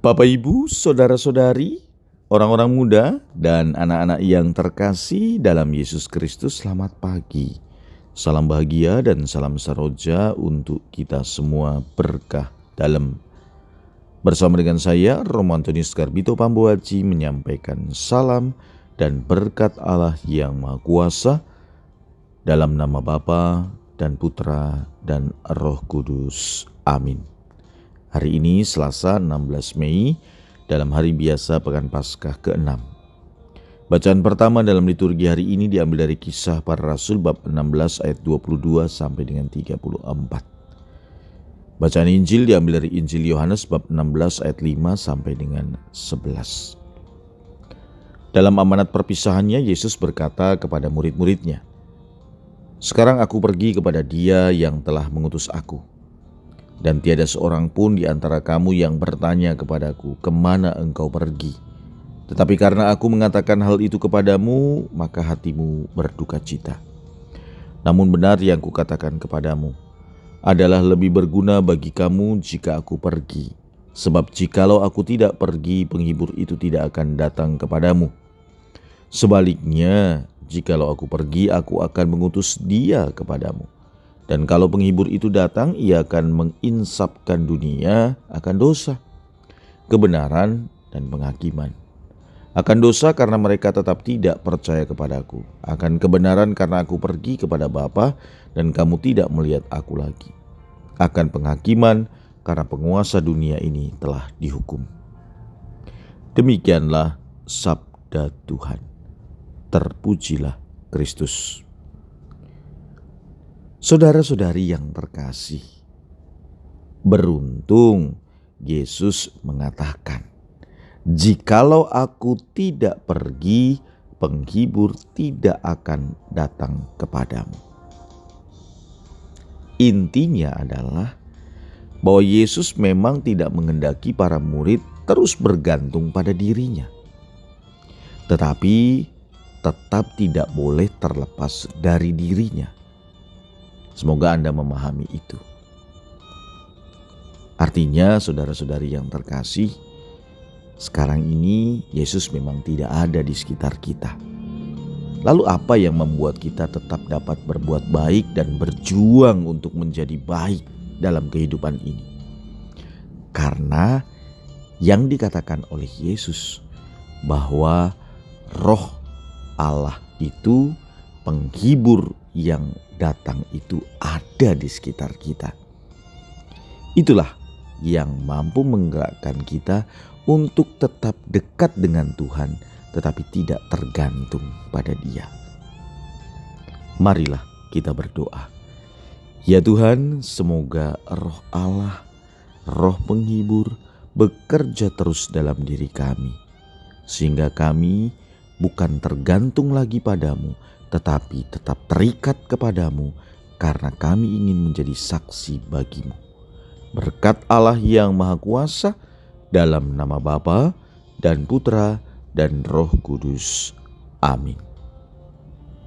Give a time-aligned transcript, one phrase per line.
[0.00, 1.76] Bapak, Ibu, saudara-saudari,
[2.32, 3.04] orang-orang muda,
[3.36, 7.60] dan anak-anak yang terkasih dalam Yesus Kristus, selamat pagi.
[8.16, 12.48] Salam bahagia dan salam saroja untuk kita semua berkah
[12.80, 13.20] dalam.
[14.24, 18.56] Bersama dengan saya, Romantonius Garbito Pambuaci menyampaikan salam
[18.96, 21.44] dan berkat Allah yang Maha Kuasa
[22.48, 23.68] dalam nama Bapa
[24.00, 26.64] dan Putra dan Roh Kudus.
[26.88, 27.39] Amin.
[28.10, 30.18] Hari ini Selasa 16 Mei
[30.66, 32.66] dalam hari biasa Pekan Paskah ke-6.
[33.86, 38.90] Bacaan pertama dalam liturgi hari ini diambil dari kisah para rasul bab 16 ayat 22
[38.90, 39.94] sampai dengan 34.
[41.78, 46.74] Bacaan Injil diambil dari Injil Yohanes bab 16 ayat 5 sampai dengan 11.
[48.34, 51.62] Dalam amanat perpisahannya, Yesus berkata kepada murid-muridnya,
[52.82, 55.99] "Sekarang aku pergi kepada Dia yang telah mengutus aku."
[56.80, 61.52] Dan tiada seorang pun di antara kamu yang bertanya kepadaku, "Ke mana engkau pergi?"
[62.32, 66.78] Tetapi karena aku mengatakan hal itu kepadamu, maka hatimu berduka cita.
[67.84, 69.74] Namun benar yang kukatakan kepadamu
[70.40, 73.52] adalah lebih berguna bagi kamu jika aku pergi.
[73.90, 78.08] Sebab jikalau aku tidak pergi, penghibur itu tidak akan datang kepadamu.
[79.10, 83.66] Sebaliknya, jikalau aku pergi, aku akan mengutus dia kepadamu.
[84.30, 89.02] Dan kalau penghibur itu datang, ia akan menginsapkan dunia akan dosa,
[89.90, 91.74] kebenaran, dan penghakiman.
[92.54, 95.42] Akan dosa karena mereka tetap tidak percaya kepadaku.
[95.66, 98.14] Akan kebenaran karena aku pergi kepada Bapa
[98.54, 100.30] dan kamu tidak melihat aku lagi.
[100.98, 102.06] Akan penghakiman
[102.46, 104.86] karena penguasa dunia ini telah dihukum.
[106.38, 107.18] Demikianlah
[107.50, 108.78] sabda Tuhan.
[109.74, 110.54] Terpujilah
[110.90, 111.66] Kristus.
[113.80, 115.64] Saudara-saudari yang terkasih,
[117.00, 118.20] beruntung
[118.60, 120.28] Yesus mengatakan,
[121.08, 123.80] "Jikalau aku tidak pergi,
[124.20, 127.56] penghibur tidak akan datang kepadamu."
[129.80, 131.16] Intinya adalah
[132.04, 136.84] bahwa Yesus memang tidak mengendaki para murid terus bergantung pada dirinya,
[138.28, 139.08] tetapi
[139.64, 142.76] tetap tidak boleh terlepas dari dirinya
[144.00, 145.36] Semoga Anda memahami itu.
[147.60, 149.68] Artinya, saudara-saudari yang terkasih,
[150.80, 154.16] sekarang ini Yesus memang tidak ada di sekitar kita.
[155.20, 160.64] Lalu, apa yang membuat kita tetap dapat berbuat baik dan berjuang untuk menjadi baik
[161.04, 162.00] dalam kehidupan ini?
[163.36, 164.00] Karena
[164.80, 166.64] yang dikatakan oleh Yesus
[167.28, 167.92] bahwa
[168.64, 168.96] Roh
[169.60, 170.72] Allah itu
[171.20, 175.50] penghibur yang datang itu ada di sekitar kita.
[176.94, 177.34] Itulah
[177.80, 179.88] yang mampu menggerakkan kita
[180.28, 182.54] untuk tetap dekat dengan Tuhan,
[182.92, 185.26] tetapi tidak tergantung pada Dia.
[187.00, 187.40] Marilah
[187.72, 188.52] kita berdoa.
[189.48, 192.04] Ya Tuhan, semoga Roh Allah,
[192.68, 193.72] Roh Penghibur,
[194.12, 196.36] bekerja terus dalam diri kami,
[197.08, 198.12] sehingga kami
[198.60, 200.52] bukan tergantung lagi padamu,
[200.90, 203.14] tetapi tetap terikat kepadamu
[203.56, 206.14] karena kami ingin menjadi saksi bagimu.
[206.90, 208.98] Berkat Allah yang Maha Kuasa
[209.54, 210.74] dalam nama Bapa
[211.22, 212.02] dan Putra
[212.34, 213.70] dan Roh Kudus.
[214.18, 214.69] Amin.